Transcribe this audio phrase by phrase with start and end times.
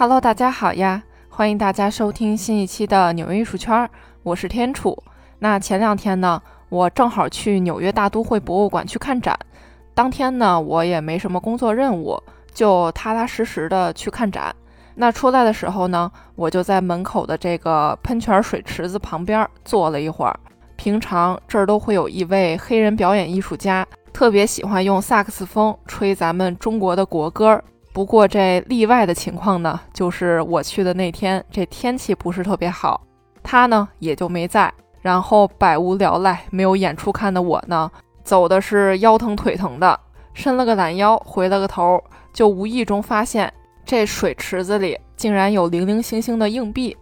[0.00, 1.02] Hello，大家好呀！
[1.28, 3.86] 欢迎大家收听新一期的纽约艺术圈，
[4.22, 4.96] 我是天楚。
[5.40, 6.40] 那前两天呢，
[6.70, 9.38] 我正好去纽约大都会博物馆去看展。
[9.92, 12.18] 当天呢，我也没什么工作任务，
[12.54, 14.56] 就踏踏实实的去看展。
[14.94, 20.40] 那出来的时候呢，我就在门口的这个喷泉水池子旁边坐了一会儿。
[20.76, 27.62] 平常这儿都会有一位黑人表演艺术家，特别喜欢用萨克斯风吹咱们中国的国歌。
[27.92, 33.00] 不过这例外的情况呢，就是我去的那天，这天气不是特别好，
[33.42, 34.72] 他呢也就没在。
[35.02, 37.90] 然后百无聊赖，没有演出看的我呢，
[38.22, 39.98] 走的是腰疼腿疼的，
[40.34, 43.52] 伸了个懒腰，回了个头，就无意中发现
[43.84, 46.96] 这水池子里竟然有零零星星的硬币。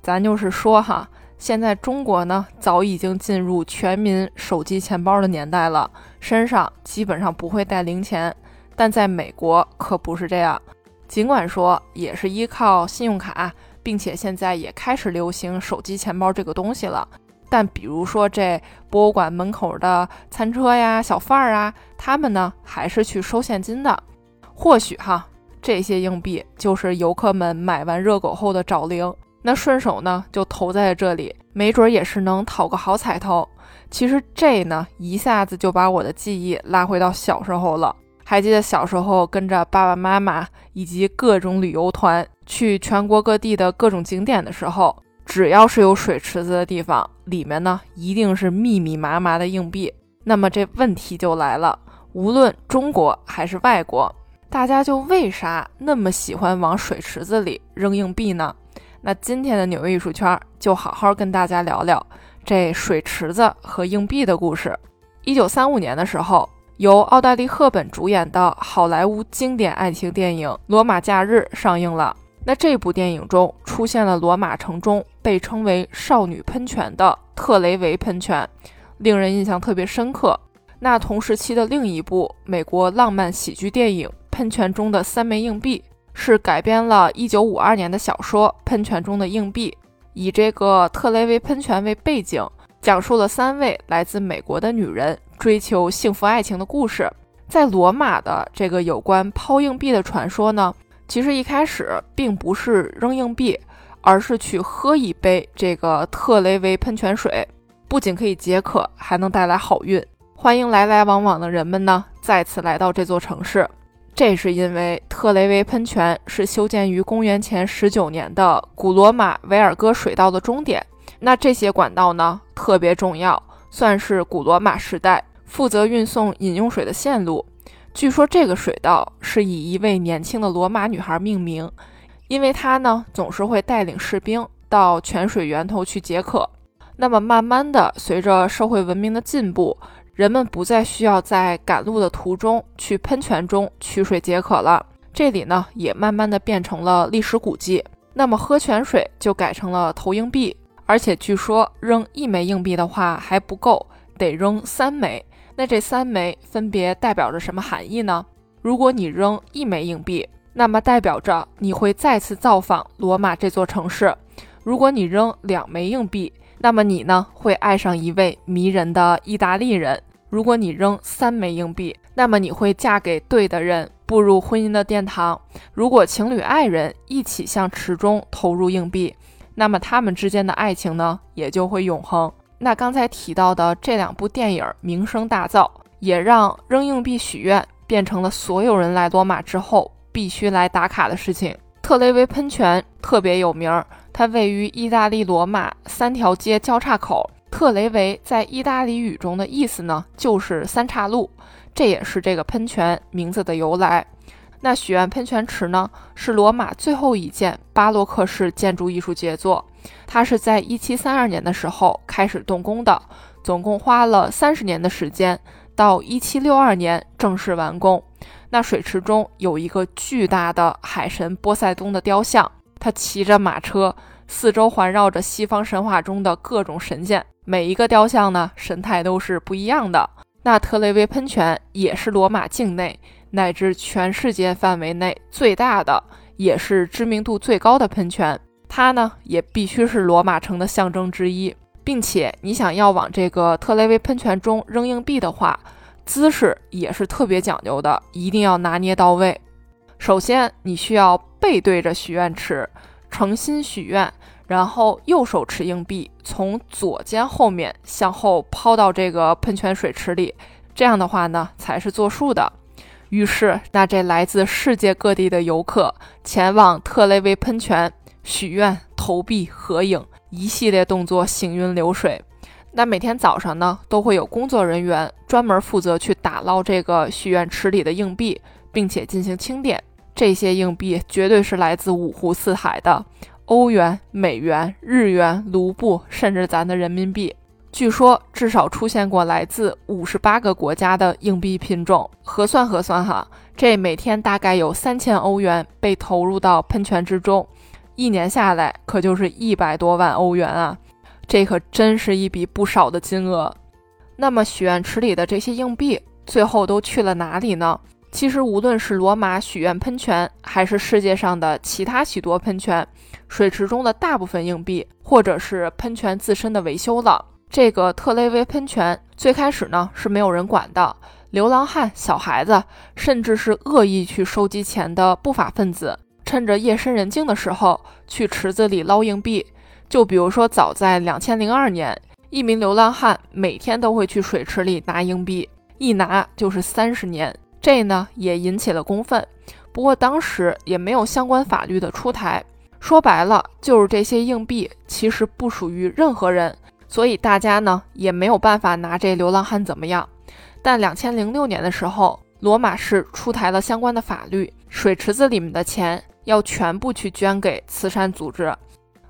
[0.00, 8.34] 咱就是说哈，现在中国呢早已经进入全民手机钱包的年代了，身上基本上不会带零钱。
[8.80, 10.58] 但在美国可不是这样，
[11.06, 17.06] 尽管说也是依靠信用卡，并且现在也开始流行手机钱包这个东西了。
[17.50, 18.58] 但比如说这
[18.88, 24.02] 博物馆门口的餐车呀、小贩儿啊，他们呢还是去收现金的。
[24.54, 25.26] 或许哈，
[25.60, 33.46] 这些硬币就是游客们买完热狗后的找零，那顺手呢就投在了这里，没准也是能讨个好彩头。
[33.90, 37.94] 其实这呢一下子就把我的记忆拉回到小时候了。
[38.30, 49.92] 还记得小时候跟着爸爸妈妈以及各种旅游团去全国各地的各种景点的时候，只要是有水池子的地方，里面呢一定是密密麻麻的硬币。
[50.22, 51.76] 那么这问题就来了，
[52.12, 54.14] 无论中国还是外国，
[54.48, 58.54] 大家就为啥那么喜欢往水池子里扔硬币呢？
[59.00, 62.06] 那今天的纽约艺术圈就好好跟大家聊聊
[62.44, 64.78] 这水池子和硬币的故事。
[65.24, 66.48] 一九三五年的时候。
[66.80, 72.16] 由奥黛丽·赫本主演的好莱坞经典爱情电影《罗马假日》上映了。
[72.42, 78.48] 那这部电影中出现了罗马城中被称为“少女喷泉”的特雷维喷泉，
[78.96, 80.40] 令人印象特别深刻。
[80.78, 89.70] 那同时期的另一部美国浪漫喜剧电影《喷泉中的三枚硬币》是改编了1952年的小说《喷泉中的硬币》，
[90.14, 92.42] 以这个特雷维喷泉为背景，
[92.80, 95.18] 讲述了三位来自美国的女人。
[95.40, 97.10] 追求幸福爱情的故事，
[97.48, 100.72] 在罗马的这个有关抛硬币的传说呢，
[101.08, 103.58] 其实一开始并不是扔硬币，
[104.02, 107.48] 而是去喝一杯这个特雷维喷泉水，
[107.88, 113.66] 不仅可以解渴，还能带来好运，欢迎来来往往的人们呢再次来到这座城市。
[114.14, 120.84] 这是因为特雷维喷泉是修建于公元前十九年的古罗马维尔戈水道的终点，
[121.18, 125.24] 那这些管道呢特别重要，算是古罗马时代。
[125.50, 127.44] 负责运送饮用水的线路，
[127.92, 131.68] 据说这个水道是以一位年轻的罗马女孩命名，
[132.28, 136.48] 因为她呢总是会带领士兵到泉水源头去解渴。
[136.96, 139.76] 那么慢慢的，随着社会文明的进步，
[140.14, 147.84] 人们不再需要在赶路的途中去喷泉中取水解渴了，这里呢也慢慢的变成了历史古迹。
[148.14, 150.56] 那么喝泉水就改成了投硬币，
[150.86, 153.84] 而且据说扔一枚硬币的话还不够，
[154.16, 155.24] 得扔三枚。
[155.60, 158.24] 那这三枚分别代表着什么含义呢？
[158.62, 164.10] 如果你扔一枚硬币，那么代表着你会再次造访罗马这座城市；
[164.64, 169.98] 如果你扔两枚硬币，那么你呢会爱上一位迷人的意大利人；
[170.30, 175.38] 如果你扔三枚硬币，那么你会嫁给对的人，步入婚姻的殿堂。
[175.74, 179.14] 如果情侣爱人一起向池中投入硬币，
[179.54, 182.32] 那么他们之间的爱情呢也就会永恒。
[182.62, 185.66] 那刚才提到的这两部电影名声大噪，
[185.98, 191.56] 也让扔硬币许愿变成了所有人来罗马之后必须来打卡的事情。
[191.80, 193.82] 特雷维喷泉特别有名，
[194.12, 197.28] 它位于意大利罗马三条街交叉口。
[197.50, 201.30] 特雷维在意大利语中的意思呢，就是三岔路，
[201.74, 204.06] 这也是这个喷泉名字的由来。
[204.60, 209.64] 那许愿喷泉池呢，是罗马最后一件巴洛克式建筑艺术杰作。
[210.06, 213.00] 它是在1732年的时候开始动工的，
[213.42, 215.38] 总共花了三十年的时间，
[215.74, 218.02] 到1762年正式完工。
[218.50, 223.94] 那水池中有一个巨大的海神波塞冬的雕像，他骑着马车，
[224.28, 227.24] 四周环绕着西方神话中的各种神仙。
[227.46, 230.10] 每一个雕像呢，神态都是不一样的。
[230.42, 232.98] 那特雷维喷泉也是罗马境内。
[233.30, 236.02] 乃至全世界范围内最大的，
[236.36, 238.38] 也是知名度最高的喷泉，
[238.68, 241.54] 它呢也必须是罗马城的象征之一，
[241.84, 245.58] 并且你想要往这个特雷维喷泉中扔硬币的话，
[246.04, 249.40] 姿势也是特别讲究的，一定要拿捏到位。
[249.98, 252.68] 首先，你需要背对着许愿池，
[253.10, 254.12] 诚心许愿，
[254.46, 260.34] 然后右手持硬币，从左肩后面向后抛到这个喷泉水池里。
[260.74, 262.50] 这样的话呢，才是作数的。
[263.10, 267.92] 于是，那这来自世界各地的游客前往特雷维喷泉
[268.22, 272.22] 许愿、投币、合影，一系列动作行云流水。
[272.72, 278.40] 那每天早上呢，都会有工作人员专门负责去打捞这个许愿池里的硬币，
[278.70, 279.82] 并且进行清点。
[280.14, 283.04] 这些硬币绝对是来自五湖四海的，
[283.46, 287.34] 欧元、美元、日元、卢布，甚至咱的人民币。
[287.72, 292.08] 据说至少出现过来自五十八个国家的硬币品种。
[292.22, 293.26] 核算核算哈，
[293.56, 297.46] 这每天大概有三千欧元被投入到喷泉之中，
[297.94, 300.76] 一年下来可就是一百多万欧元啊！
[301.26, 303.54] 这可真是一笔不少的金额。
[304.16, 307.78] 那么许愿池里的这些硬币最后都去了哪里呢？
[308.10, 312.86] 其实无论是罗马许愿喷泉，还是世界上的其他许多喷泉，
[313.28, 317.24] 水池中的大部分硬币，或者是喷泉自身的维修了。
[317.50, 320.94] 这个特雷维喷泉最开始呢是没有人管的，
[321.30, 322.62] 流浪汉、小孩子，
[322.94, 329.44] 甚至是恶意去收集钱的不法分子，趁着夜深人静的时候去池子里捞硬币。
[329.88, 332.00] 就比如说，早在两千零二年，
[332.30, 335.48] 一名流浪汉每天都会去水池里拿硬币，
[335.78, 337.34] 一拿就是三十年。
[337.60, 339.26] 这呢也引起了公愤，
[339.72, 342.44] 不过当时也没有相关法律的出台。
[342.78, 346.56] 说白了，就是这些硬币其实不属于任何人，
[346.90, 350.06] 所以大家呢也没有办法拿这流浪汉怎么样。
[350.60, 358.52] 但两千零六年的时候，罗马市出台了相关的法律，水池子里面的钱要全部去捐给慈善组织。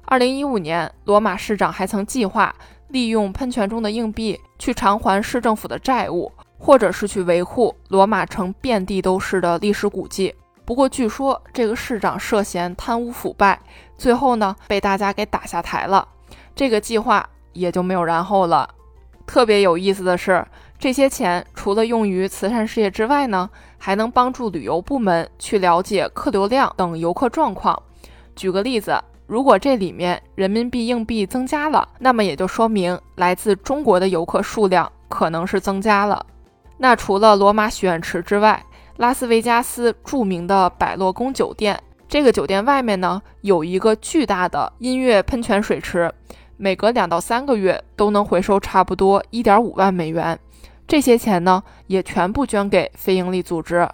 [0.04, 2.54] 二零一五年，罗马市长还曾计划
[2.88, 10.34] 利用喷泉中的硬币去偿还市政府的债务，或者是去维护罗马城遍地都是的历史古迹。
[10.64, 13.58] 不过，据说这个市长涉嫌贪污腐败，
[13.96, 16.06] 最后呢被大家给打下台了，
[16.54, 18.68] 这个计划也就没有然后了。
[19.26, 20.44] 特别有意思的是，
[20.78, 23.48] 这些钱除了用于慈善事业之外呢，
[23.78, 27.80] 还能帮助旅游部门去了解客流量等游客状况。
[28.34, 29.00] 举个例子。
[29.26, 36.26] 如果这里面人民币硬币增加了，那么也就说明来自中国的游客数量可能是增加了。
[36.78, 38.60] 那除了罗马许愿池之外，
[38.96, 46.12] 拉斯维加斯著名的百乐宫酒店，这个酒店外面呢有一个巨大的音乐喷泉水池，
[46.62, 50.38] 每隔两到三个月都能回收差不多一点五万美元，
[50.86, 53.88] 这些钱呢也全部捐给非营利组织。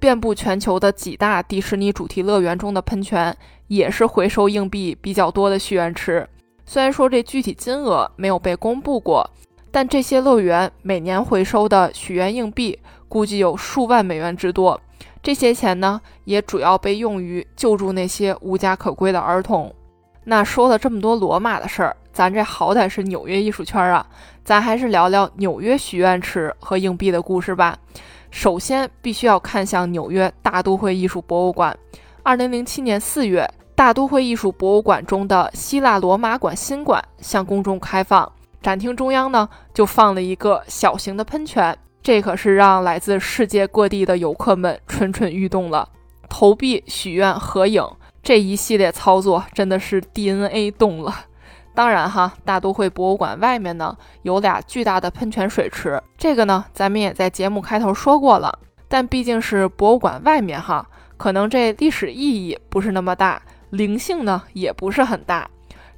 [0.00, 3.36] 遍布全球的几大迪士尼主题乐园中的喷泉，
[3.68, 6.28] 也是回收硬币比较多的许愿池。
[6.66, 9.30] 虽然说这具体金额没有被公布过，
[9.70, 12.76] 但这些乐园每年回收的许愿硬币
[13.08, 14.80] 估计有数万美元之多。
[15.22, 19.72] 这些钱呢，也主要被用于救助那些无家可归的儿童。
[20.24, 24.04] 那说了这么多罗马的事儿，咱这好歹是纽约艺术圈啊，
[24.42, 27.78] 咱还是聊聊纽约许愿池和硬币的故事吧。
[28.32, 31.78] 首先，必须要看向纽约大都会艺术博物馆。
[32.24, 38.28] 二零零七年四月，大都会艺术博物馆中的希腊罗马馆新馆向公众开放。
[38.60, 45.88] 展厅中央呢，就放了一个小型的喷泉，这可是让来自世界各地的游客们蠢蠢欲动了。
[46.28, 47.80] 投币、许愿、合影
[48.24, 51.14] 这一系列操作，真的是 DNA 动了。
[51.78, 58.58] 当然哈，大都会博物馆外面呢有俩巨大的喷泉水池，这个呢咱们也在节目开头说过了。
[58.88, 60.84] 但毕竟是博物馆外面哈，
[61.16, 65.48] 可能这历史意义不是那么大，灵性呢也不是很大。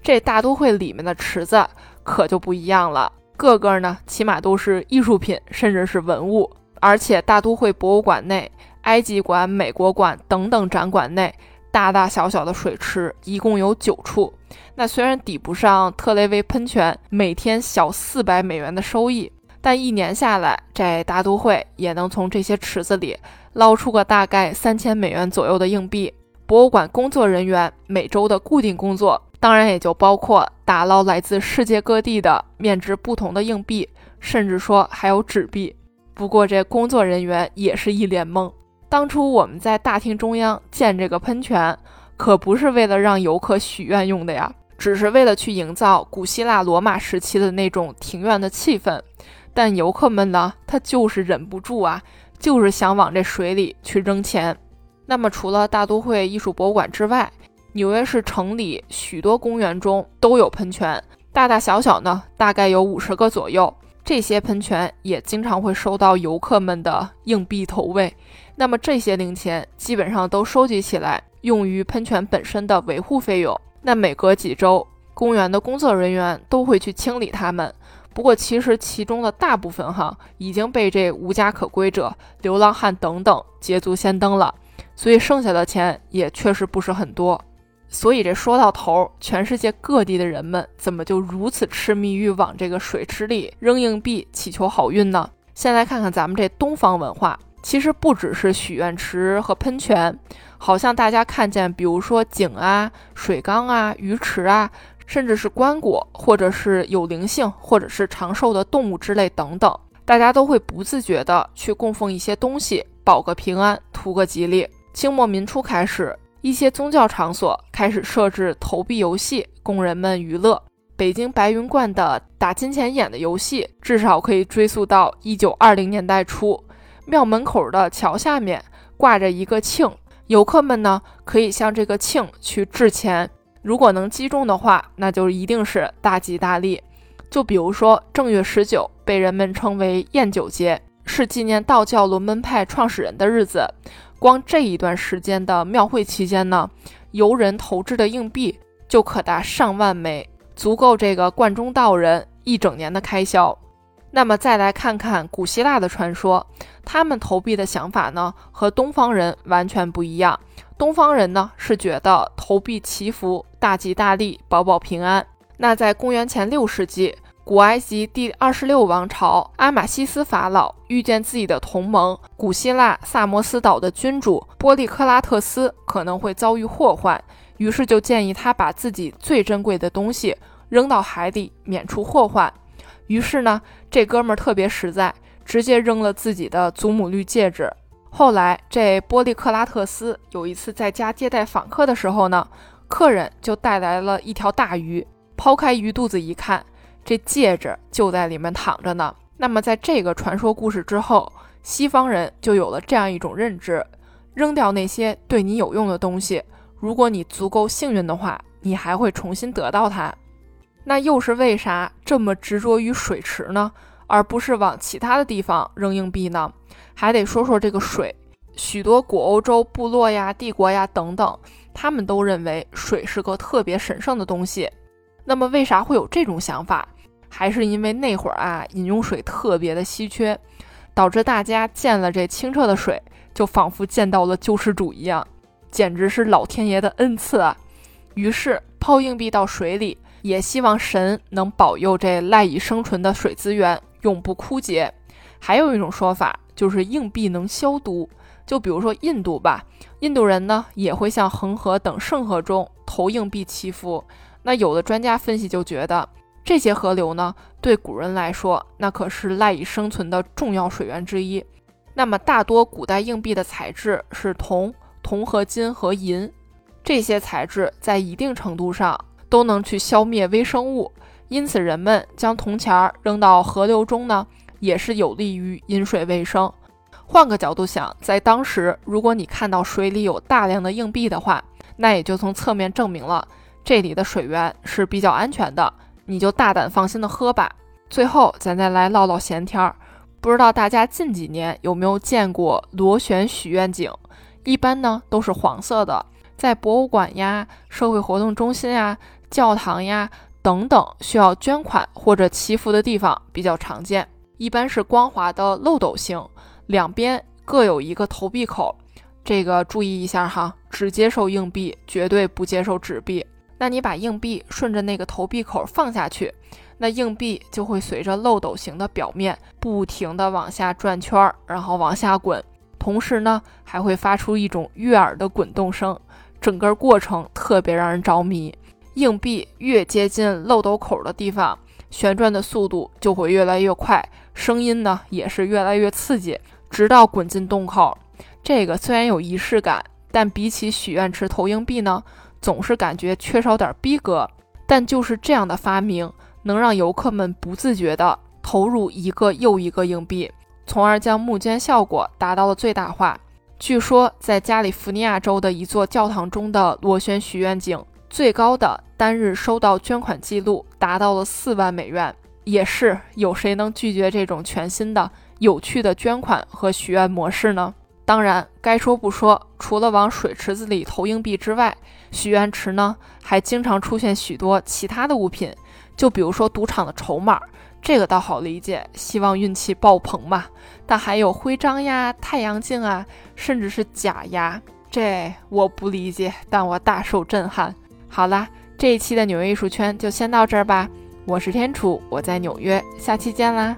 [0.03, 1.67] 这大都会里面的池子
[2.03, 6.51] 可就不一样了，个个呢起码都是艺术品，甚至是文物。
[6.79, 11.35] 而且大都会博物馆内、埃及馆、美国馆等等展馆内。
[11.73, 14.35] 大大小小的水池一共有九处，
[14.75, 19.31] 那虽然抵不上特雷维喷泉每天小四百美元的收益，
[19.61, 23.17] 但一年下来，这大都会也能从这些池子里
[23.53, 26.13] 捞出个大概三千美元左右的硬币。
[26.47, 33.89] 博物馆工作人员每周的固定工作，当然也就包括打捞来自世界各地的面值不同的硬币，
[34.19, 35.75] 甚至说还有纸币。
[36.13, 38.53] 不过这工作人员也是一脸懵。
[38.89, 41.79] 当初我们在大厅中央建这个喷泉，
[42.21, 49.01] 可不是为了让游客许愿用的呀，只是为了去营造古希腊罗马时期的那种庭院的气氛。
[49.55, 52.03] 但游客们呢，他就是忍不住啊，
[52.39, 54.55] 就是想往这水里去扔钱。
[55.07, 57.33] 那么，除了大都会艺术博物馆之外，
[57.73, 63.75] 纽约市城里许多公园中都有喷泉，大大小小呢，大概有五十个左右。
[64.05, 68.15] 这些喷泉也经常会收到游客们的硬币投喂。
[68.57, 73.59] 那么这些零钱基本上都收集起来，用于喷泉本身的维护费用。
[73.83, 77.73] 那每隔几周，公园的工作人员都会去清理它们。
[78.13, 84.55] 不过，其实其中的大部分哈已经被这无家可归者、流浪汉等等捷足先登了，
[84.97, 87.41] 所以剩下的钱也确实不是很多。
[87.89, 95.31] 所以这说到头，全世界各地的人们怎么就如此痴迷于往这个水池里扔硬币祈求好运呢？
[95.55, 100.19] 先来看看咱们这东方文化，其实不只是许愿池和喷泉，
[100.59, 104.71] 好像大家看见，比如说井啊、水缸啊、鱼池啊。
[105.07, 114.65] 甚至是棺椁，或者是有灵性或者是长寿的动物之类等等，大家都会不自觉的去供奉一些东西，保个平安，图个吉利。
[114.93, 120.63] 清末民初开始，一些宗教场所开始设置投币游戏，供人们娱乐。
[120.95, 126.63] 北京白云观的打金钱眼的游戏，至少可以追溯到一九二零年代初。
[127.07, 128.63] 庙门口的桥下面
[128.97, 129.93] 挂着一个磬，
[130.27, 133.29] 游客们呢可以向这个磬去掷钱。
[133.63, 136.83] 如果能击中的话，那就一定是大吉大利。
[137.31, 143.69] 就比如说正月十九，被人们称为宴酒节，是纪念道教龙门派创始人的日子。
[144.19, 146.69] 光这一段时间的庙会期间呢，
[147.13, 153.57] 游人投掷的硬币就可达上万枚，足够这个观中道人一整年的开销。
[154.13, 156.45] 那么再来看看古希腊的传说，
[156.85, 160.39] 他们投币的想法呢，和东方人完全不一样。
[160.77, 165.25] 东方人呢是觉得投币祈福，大吉大利，保保平安。
[165.59, 167.15] 那在公元前六世纪，
[167.45, 177.23] 古埃及第二十六王朝阿马西斯法老遇见自己的同盟古希腊萨摩斯岛的君主波利克拉特斯可能会遭遇祸患，
[177.59, 180.37] 于是就建议他把自己最珍贵的东西
[180.69, 182.53] 扔到海里，免除祸患。
[183.11, 185.13] 于是呢，这哥们儿特别实在，
[185.45, 187.69] 直接扔了自己的祖母绿戒指。
[188.09, 192.47] 后来，这波利克拉特斯有一次在家接待访客的时候呢，
[192.87, 195.05] 客人就带来了一条大鱼。
[195.37, 196.65] 抛开鱼肚子一看，
[197.05, 199.13] 这戒指就在里面躺着呢。
[199.39, 201.33] 那么，在这个传说故事之后，
[201.65, 203.85] 西方人就有了这样一种认知：
[204.35, 206.41] 扔掉那些对你有用的东西，
[206.79, 210.15] 如果你足够幸运的话，你还会重新得到它。
[210.91, 213.71] 那又是为啥这么执着于水池呢？
[214.09, 216.53] 而不是往其他的地方扔硬币呢？
[216.97, 218.13] 还得说说这个水。
[218.57, 221.39] 许多古欧洲部落呀、帝国呀等等，
[221.73, 224.69] 他们都认为水是个特别神圣的东西。
[225.25, 226.89] 那么，为啥会有这种想法？
[227.29, 230.37] 还是因为那会儿啊，饮用水特别的稀缺，
[230.93, 233.01] 导致大家见了这清澈的水，
[233.33, 235.25] 就仿佛见到了救世主一样，
[235.71, 237.57] 简直是老天爷的恩赐啊！
[238.15, 243.81] 于是抛硬币到水里，也希望神能保佑这赖以生存的水资源。
[244.03, 244.91] 永不枯竭。
[245.39, 248.09] 还有一种说法就是硬币能消毒，
[248.47, 249.63] 就比如说印度吧，
[249.99, 254.03] 印度人呢也会向恒河等圣河中投硬币祈福。
[254.43, 256.09] 那有的专家分析就觉得，
[256.43, 261.45] 这些河流呢对古人来说，那可是赖以生存的重要水源之一。
[261.93, 264.73] 那么大多古代硬币的材质是铜、
[265.03, 266.33] 铜和金和银，
[266.83, 268.99] 这些材质在一定程度上
[269.31, 270.93] 都能去消灭微生物。
[271.29, 274.27] 因此，人们将铜钱儿扔到河流中呢，
[274.59, 276.53] 也是有利于饮水卫生。
[277.07, 281.43] 换个角度想，在当时，如果你看到水里有大量的硬币的话，
[281.77, 283.27] 那也就从侧面证明了
[283.65, 285.73] 这里的水源是比较安全的，
[286.05, 287.51] 你就大胆放心的喝吧。
[287.89, 289.75] 最后，咱再来唠唠闲天儿，
[290.21, 293.91] 不知道大家近几年有没有见过螺旋许愿井？
[294.45, 296.05] 一般呢都是黄色的，
[296.37, 298.97] 在博物馆呀、社会活动中心呀、
[299.31, 300.11] 教堂呀。
[300.43, 304.09] 等等，需要捐款或者祈福的地方比较常见，
[304.39, 306.19] 一般是光滑的漏斗形，
[306.65, 308.75] 两边各有一个投币口。
[309.23, 313.23] 这个注意一下哈，只接受硬币，绝对不接受纸币。
[313.59, 316.33] 那你把硬币顺着那个投币口放下去，
[316.79, 322.43] 那硬币就会随着漏斗形的表面不停地往下转圈儿，然后往下滚，
[322.79, 326.01] 同时呢还会发出一种悦耳的滚动声，
[326.41, 328.55] 整个过程特别让人着迷。
[328.95, 331.59] 硬币越接近漏斗口的地方，
[331.91, 334.03] 旋转的速度就会越来越快，
[334.35, 337.97] 声音呢也是越来越刺激，直到滚进洞口。
[338.43, 342.03] 这个虽然有仪式感，但比起许愿池投硬币呢，
[342.41, 344.29] 总是感觉缺少点逼格。
[344.67, 346.11] 但就是这样的发明，
[346.43, 350.31] 能让游客们不自觉地投入一个又一个硬币，
[350.67, 353.19] 从而将募捐效果达到了最大化。
[353.59, 357.79] 据说，在加利福尼亚州的一座教堂中的螺旋许愿井。
[358.11, 362.13] 最高的单日收到捐款记录达到了四万美元，
[362.43, 367.73] 也是有谁能拒绝这种全新的、有趣的捐款和许愿模式呢？
[368.05, 371.75] 当然，该说不说，除了往水池子里投硬币之外，
[372.11, 375.55] 许愿池呢还经常出现许多其他的物品，
[375.97, 377.41] 就比如说赌场的筹码，
[377.81, 380.47] 这个倒好理解，希望运气爆棚嘛。
[380.85, 387.73] 但还有徽章呀、太阳镜啊，甚至是假牙，这我不理解，但我大受震撼。
[388.13, 390.89] 好啦，这一期的纽约艺术圈就先到这儿吧。
[391.25, 393.77] 我是天楚，我在纽约，下期见啦。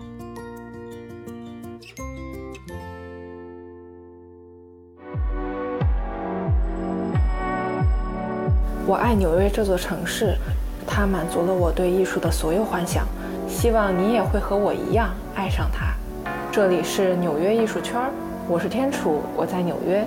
[8.86, 10.34] 我爱纽约这座城市，
[10.86, 13.06] 它满足了我对艺术的所有幻想。
[13.46, 15.92] 希望你也会和我一样爱上它。
[16.50, 18.00] 这里是纽约艺术圈，
[18.48, 20.02] 我是天楚，我在纽约。